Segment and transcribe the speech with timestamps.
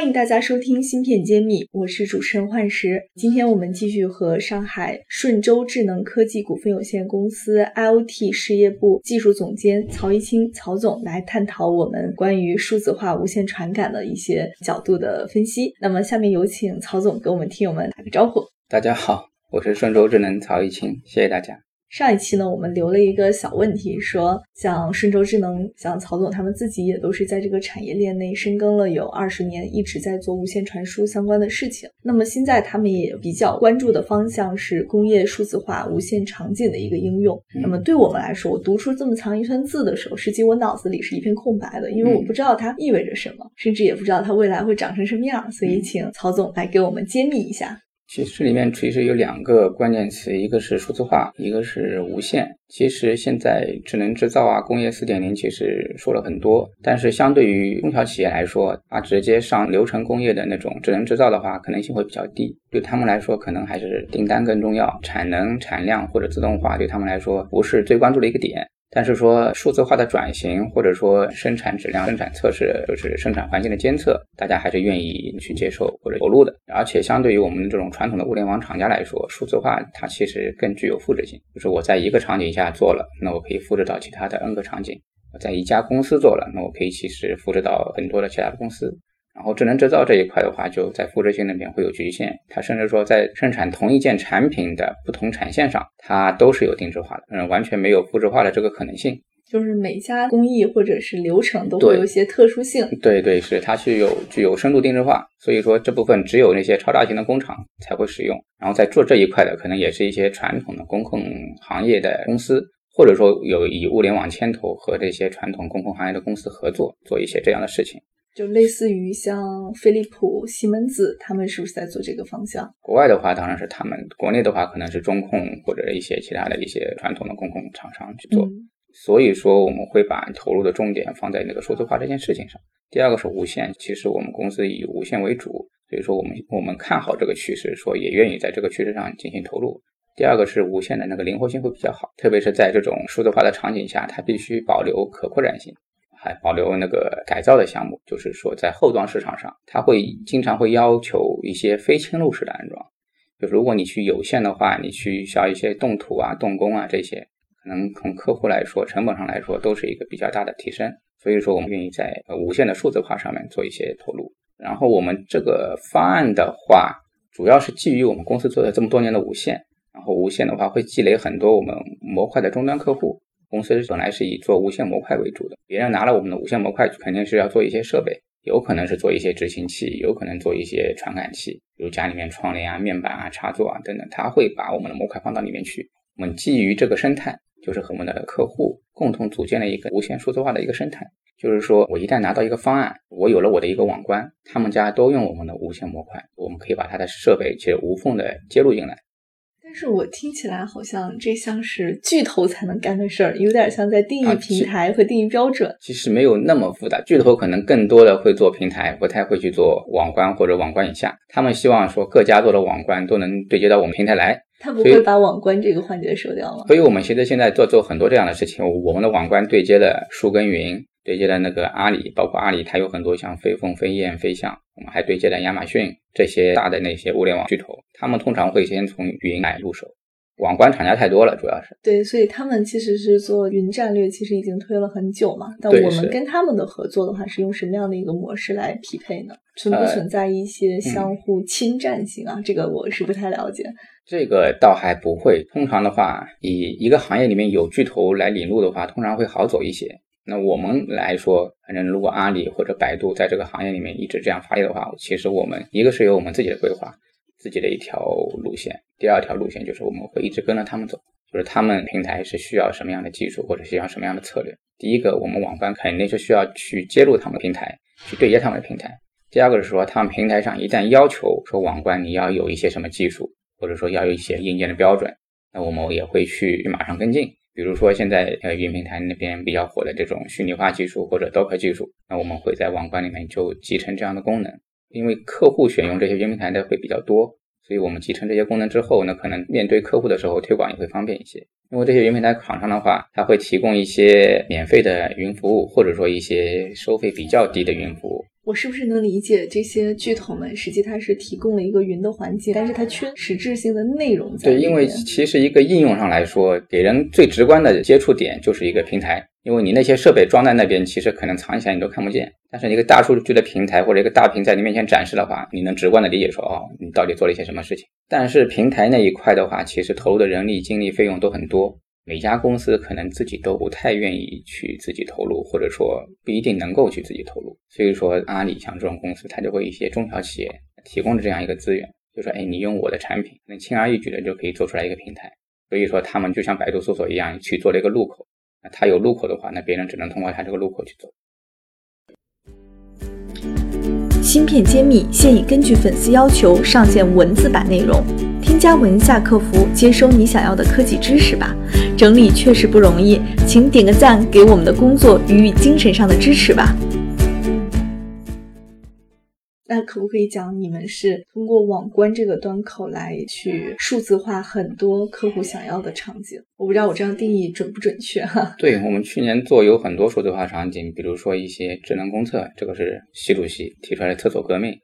[0.00, 3.02] 欢迎大家收听《芯片揭秘》，我是主持人幻石。
[3.16, 15.74] 今天我们继续和上海顺周智能科技股份有限公司 IoT 事业部技术总监曹一清曹总来探讨我们关于数字化无线传感的一些角度的分析。
[15.82, 18.40] 那么，下面有请曹总给我们听友们打个招呼。
[18.70, 21.60] 大家好，我是顺周智能曹一清，谢谢大家。
[21.90, 31.90] 上一期呢，我们留了一个小问题，说像顺周智能，像曹总他们自己也都是在这个产业链内深耕了有二十年，一直在做无线传输相关的事情。
[32.00, 37.36] 那么现在他们也比较关注的方向是工业数字化无线场景的一个应用。
[37.60, 45.50] 那么对我们来说，我读出这么长一串字的时候，实际我脑子里是一片空白的，因为我不知道它意味着什么，甚至也不知道它未来会长成什么样。
[45.50, 47.76] 所以请曹总来给我们揭秘一下。
[48.10, 52.44] 其实这里面其实有两个关键词，一个是数字化，一个是无线。
[52.66, 62.52] 其实现在智能制造啊，工业四点零其实说了很多，但是相对于中小企业来说，啊直接上流程工业的那种智能制造的话，可能性会比较低。
[62.68, 68.66] 对他们来说，可能还是订单更重要，产能、产量或者自动化对他们来说不是最关注的一个点。
[68.92, 76.52] 但是说数字化的转型，或者说生产质量、生产测试，就是生产环境的监测，大家还是愿意去接受或者投入的。
[76.74, 81.40] 而且相对于我们这种传统的物联网厂家来说，数字化它其实更具有复制性。
[81.54, 84.96] 就是我在一个场景下做了，那我可以复制到其他的 N 个场景；
[85.32, 88.98] 我在一家公司做了，那我可以其实复制到很多的其他的公司。
[89.34, 92.36] 然后智能制造这一块的话，就在复制性那边会有局限。
[92.48, 99.20] 它甚至说在生产同一件产品的不同产线上，它都是有定制化的，嗯，完全没有复制化的这个可能性。
[99.50, 102.86] 就是每家工艺或者是流程都会有一些特殊性。
[103.02, 108.38] 对对，是它是有具有深度定制化，所以说这部分只有那些超大型的工厂才会使用。
[108.60, 111.20] 然后在做这一块的，可能也是一些传统的工控
[111.62, 112.64] 行业的公司，
[112.94, 118.00] 或者说有以物联网牵头和这些传统工控行业的公司合作，做一些这样的事情。
[118.34, 122.68] 就类似于像飞利浦、西门子，他们是不是在做这个方向？
[122.80, 128.48] 国外的话当然是他们，国内的话可能是中控或者一些其他的一些传统的公共厂商去做。
[128.92, 132.60] 所以说我们会把投入的重点放在那个数字化这件事情上。
[132.90, 135.50] 第二个是无线，其实我们公司以无线为主，
[135.88, 139.80] 所以说我们我们看好这个趋势，说也愿意在这个趋势上进行投入。
[140.16, 145.72] 第二个是无线的那个灵活性会比较好，特别是在这种数字化的场景下，它必须保留可扩展性。
[146.22, 152.86] 还保留那个改造的项目，就是说在后端市场上，它会经常会要求一些非侵入式的安装。
[153.38, 157.26] 就如果你去有线的话，你去需要一些动土啊、动工啊这些，
[157.62, 160.92] 可能从客户来说、成本上来说都是一个比较大的提升。
[161.22, 164.30] 所以说，我们愿意在无线的数字化上面做一些投入。
[164.58, 166.94] 然后我们这个方案的话，
[167.32, 169.64] 主要是基于我们公司做了这么多年的无线，
[169.94, 173.22] 然后无线的话会积累很多我们模块的终端客户。
[173.50, 185.90] 公司本来是以做无线模块为主的，别人拿了我们的无线模块，肯定是要做一些设备，有可能是做一些执行器，有可能做一些传感器，比如家里面窗帘啊、面板啊、插座啊等等，他会把我们的模块放到里面去。
[186.16, 191.04] 我们基于这个生态，就是和我们的客户共同组建了一个无线数字化的一个生态。
[191.38, 198.98] 就是说我一旦拿到一个方案，我有了我的一个网关，他们家都用我们的无线模块，我们可以把它的设备其实无缝的接入进来。
[199.70, 205.72] 但是我听起来好像这像是巨头才能干的事儿，有点像在定义平台和定义标准。
[205.80, 211.16] 其实没有那么复杂，巨头可能更多的会做平台，不太会去做网关或者网关以下。
[211.28, 214.42] 他们希望说各家做的网关都能对接到我们平台来。
[214.58, 216.64] 他不会把网关这个环节收掉吗？
[216.66, 220.84] 所以我们其实现在做做很多这样的事情，我们的网关对接了树根云。
[221.10, 229.88] 对接的那个阿里，包括阿里，它有很多像飞凤、飞燕、飞象，我们还对接了亚马逊这些大的那些物联网巨头，他们通常会先从云来入手。
[230.36, 235.48] 网关厂家太多了，主要是对，所以他们其实是做云战略，其实已经推了很久嘛。
[235.60, 239.34] 但我们跟他们的合作的话，是用什么样的一个模式来匹配呢？
[239.56, 242.40] 存不存在一些相互侵占性啊？
[242.44, 243.64] 这个我是不太了解。
[244.06, 250.00] 这个倒还不会，通常的话，以一个行业里面有巨头来领路的话，通常会好走一些。
[250.24, 256.94] 那我们来说，反正如果阿里或者百度在这个行业里面一直这样发力的话，其实我们一个是有我们自己的规划，
[257.38, 257.98] 自己的一条
[258.42, 260.98] 路线；第二条路线就是我们会一直跟着他们走，
[261.32, 264.54] 就是他们平台是需要什么样的技术或者需要什么样的策略。
[264.78, 268.88] 第一个，我们网关肯定是需要去接入他们的平台，去对接他们的平台；
[269.30, 275.12] 第二个是说，他们平台上一旦要求说网关你要有一些什么技术，或者说要有一些硬件的标准，
[275.52, 277.32] 那我们也会去马上跟进。
[277.54, 284.52] 比如说现在呃云平台那边比较火的这种虚拟化技术或者 Docker 技术，那我们会在网关里面就集成这样的功能。
[284.88, 291.46] 因为客户选用这些云平台的会比较多，所以我们集成这些功能之后，那可能面对客户的时候推广也会方便一些。
[291.70, 298.09] 因为这些云平台厂商的话，它会提供一些免费的云服务，或者说一些收费比较低的云服务。
[298.50, 304.50] 我是不是能理解这些巨头们实际它是提供了一个云的环境，但是它缺实质性的内容在？
[304.50, 309.24] 对，因为其实一个应用上来说，给人最直观的接触点就是一个平台。
[309.44, 312.30] 因为你那些设备装在那边，其实可能藏起来你都看不见。
[312.50, 317.86] 但是一个大数据的平台或者一个大屏在你面前展示的话，你能直观的理解说，哦，你到底做了一些什么事情。
[318.08, 321.78] 但是平台那一块的话，其实投入的人力、精力、费用都很多，
[322.10, 327.56] 每家公司可能自己都不太愿意去自己投入，或者说不一定能够去自己投入。
[327.68, 330.50] 所以说，阿里像这种公司，它就会一些中小企业
[330.84, 335.30] 提供的这样一个资源，就说，哎，你用我的产品，能轻而易举的就可以做出来一个平台。
[335.68, 338.26] 所以说，他们就像百度搜索一样，去做了一个入口。
[338.60, 341.08] 那它有入口的话，那别人只能通过它这个入口去走。
[344.30, 348.00] 芯片揭秘现已根据粉丝要求上线文字版内容，
[348.40, 351.52] 添加文下客服接收你想要的科技知识吧。
[351.96, 356.72] 整理确实不容易，请点个赞给我们的工作予以精神上的支持吧。
[359.70, 366.42] 那可不可以讲，你们是通过网关这个端口来去数字化很多客户想要的场景？
[366.56, 368.56] 我不知道我这样定义准不准确哈。
[368.58, 374.74] 对我们去年做有很多数字化场景，比如说一些智能公厕，这个是习主席提出来的厕所革命。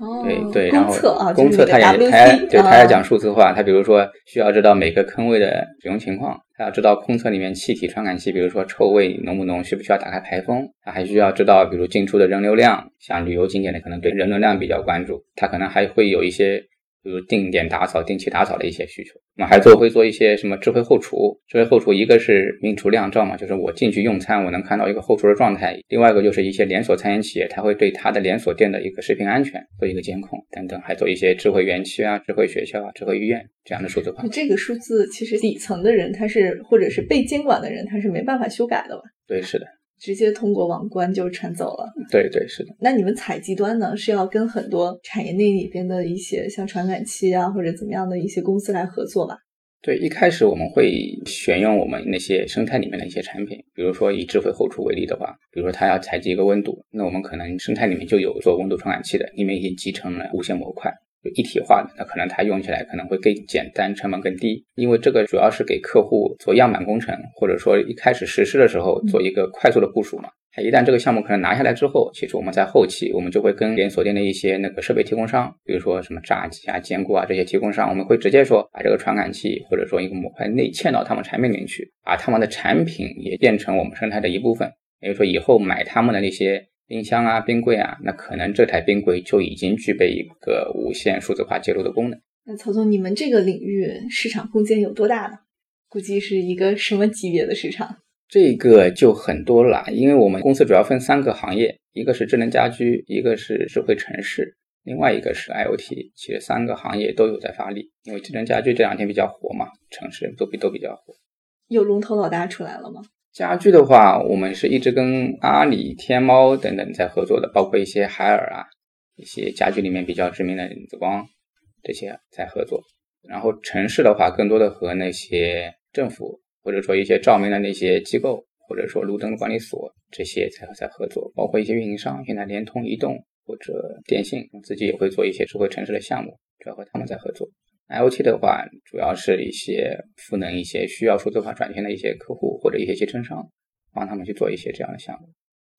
[0.00, 0.92] 哦，对对，然后
[1.34, 16.64] 公厕它也它也对它也讲数字化，它比如说需要知道每个坑位的使用情况，它要知道空厕里面气体传感器，比如说臭味浓不浓，需不需要打开排风，它还需要知道比如进出的人流量，像旅游景点的可能对人流量比较关注，它可能还会有一些。
[17.04, 21.38] 比如定点打扫、定期打扫的一些需求，我们还做会做一些什么智慧后厨。
[21.46, 34.26] 智慧后厨一个是明厨亮照嘛，就是我进去用餐，我能看到一个后厨的状态；另外一个就是一些连锁餐饮企业，它会对它的连锁店的一个食品安全做一个监控等等，还做一些智慧园区啊、智慧学校啊、智慧医院这样的数字化。
[34.32, 39.02] 这个数字其实底层的人他是或者是被监管的人，他是没办法修改的吧？
[39.28, 39.66] 对，是的。
[40.04, 41.90] 直接通过网关就传走了。
[42.10, 42.76] 对对是的。
[42.78, 49.38] 那你们采集端呢，是要跟很多产业内里边的一些像传感器啊或者怎么样的一些公司来合作吧？
[49.80, 50.92] 对，一开始我们会
[51.24, 60.92] 选用我们那些生态里面的一些产品，比如说以智慧后厨为例的话，比如说它要采集一个温度，那我们可能生态里面就有做温度传感器的，里面已经集成了无线模块。
[61.30, 64.64] 一体化的，那可能它用起来可能会更简单，成本更低。
[64.74, 70.28] 因为这个主要是给客户做样板工程，或者说一开始实施的时候做一个快速的部署嘛。
[70.56, 84.70] 它一旦这个项目可能拿下来之后，其实我们在后期我们就会跟连锁店的一些那个设备提供商，比如说什么炸鸡啊、坚果啊这些提供商，我们会直接说把这个传感器或者说一个模块内嵌到他们产品里面去，把他们的产品也变成我们生态的一部分。
[85.00, 86.68] 也就说，以后买他们的那些。
[86.86, 92.20] 冰箱啊，冰柜啊，那可能这台冰柜就已经具备一个无线数字化接入的功能。
[92.44, 95.38] 那曹总，你们这个领域市场空间有多大呢？
[95.88, 97.96] 估计是一个什么级别的市场？
[98.28, 106.12] 这个就很多了，因为我们公司主要分三个行业，一个是智能家居，一个是智慧城市，另外一个是 IOT。
[106.14, 111.14] 其实三个行业都有在发力，因为智能家居这两天比较火嘛，城市都比都比较火。
[111.68, 113.02] 有龙头老大出来了吗？
[113.34, 118.62] 家具的话，我们是一直跟阿里、天猫等等在合作的，包括一些海尔啊，
[119.16, 121.26] 一些家具里面比较知名的紫光
[121.82, 122.80] 这些在合作。
[123.28, 137.48] 然后城市的话，更多的和那些政府或者说一些照明的那些机构，或者说路灯管理所这些在在合作，包括一些运营商，现在联通、移动或者电信自己也会做一些智慧城市的项目，主要和他们在合作。
[137.88, 143.48] IoT 的话，主要是一些赋能一些需要数字化转型的一些客户或者一些集成商，
[143.92, 145.28] 帮他们去做一些这样的项目。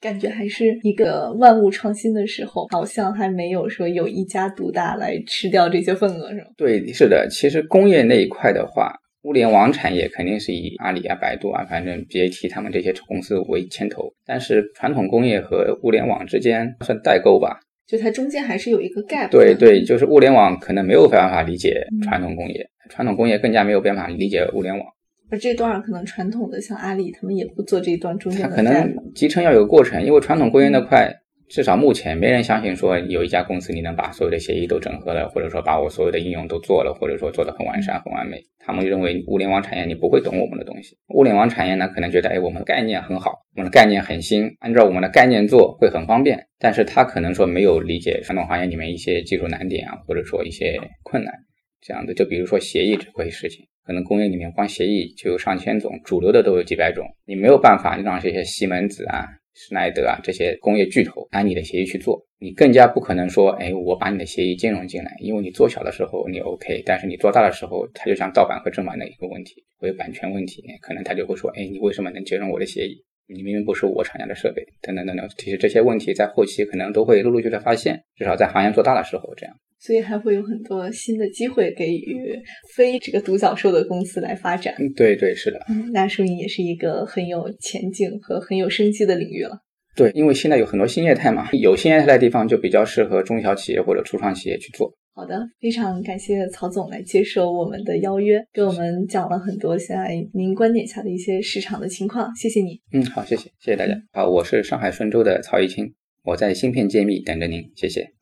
[0.00, 6.46] 感觉还是一个万物创新的时候，好像还没有说有一家独大来吃掉这些份额，是吗？
[6.56, 7.28] 对，是的。
[7.30, 8.92] 其实工业那一块的话，
[9.22, 14.12] 物联网产业肯定是以阿里啊、百度啊，反正 BAT 他们这些公司为牵头。
[14.26, 17.60] 但是传统工业和物联网之间算代沟吧。
[17.86, 19.28] 就它中间还是有一个 gap。
[19.30, 24.86] 对对，就是物联网可能没有办法理解传统工业，传统工业更加没有办法理解物联网。
[25.30, 28.48] 而这段可能传统的像阿里，他们也不做这一段中间的。
[28.50, 31.12] 它可能集成要有个过程，因为传统工业那块。
[31.52, 38.42] 至少目前没人相信说有一家公司你能把所有的协议都整合了，或者说把我所有的应用都做了，或者说做得很完善、很完美。
[38.58, 40.96] 他们认为物联网产业你不会懂我们的东西。
[41.08, 46.42] 物联网产业呢，可能觉得哎，我们的概念很好，我们的概念很新，按照我们的概念做会很方便。
[46.58, 51.34] 但是他可能说没有理解传统行业里面一些技术难点啊，或者说一些困难。
[51.82, 52.14] 这样的。
[52.14, 59.26] 就比如说协议这回事情，可能工业里面光协议就有上千种，主流的都有几百种，你没有办法让这些西门子啊。
[59.54, 73.04] 施耐德啊，这些工业巨头按你的协议去做，你更加不可能说，哎，我把你的协议兼容进来，因为你做小的时候你 OK，但是你做大的时候，它就像盗版和正版的一个问题，会有版权问题，可能他就会说，哎，你为什么能兼容我的协议？
[73.28, 79.54] 你明明不是我厂家的设备，等等等等，其实这些问题在后期可能都会陆陆续续发现，至少在行业做大的时候这样。
[79.84, 82.40] 所以还会有很多新的机会给予
[82.76, 84.72] 非这个独角兽的公司来发展。
[84.78, 85.58] 嗯，对对，是的。
[85.68, 89.58] 嗯，那说明也是一个很有前景和很有生机的领域了。
[89.96, 94.94] 对，因为现在有很多新业态嘛，有新业态的地方就比较适合中小企业或者初创企业去做。
[95.14, 102.34] 好的，非常感谢曹总来接受我们的邀约，给我们讲了很多现在您观点下的一些市场的情况。
[102.34, 102.80] 谢谢你。
[102.92, 103.94] 嗯，好，谢谢，谢谢大家。
[104.12, 108.21] 好，我是上海顺州的曹一清，我在芯片揭秘等着您，谢谢。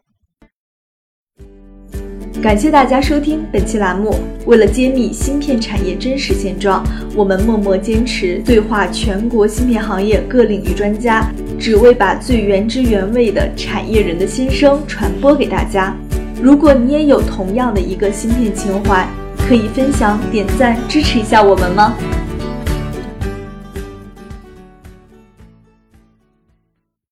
[2.43, 4.15] 感谢大家收听本期栏目。
[4.47, 6.83] 为了揭秘芯片产业真实现状，
[7.15, 15.95] 我们默默坚持对话全国芯片行业各领域专家，只为把最原汁原味的产业人的心声传播给大家。
[16.41, 19.07] 如果你也有同样的一个芯片情怀，
[19.47, 21.95] 可以分享、点赞、支持一下我们吗？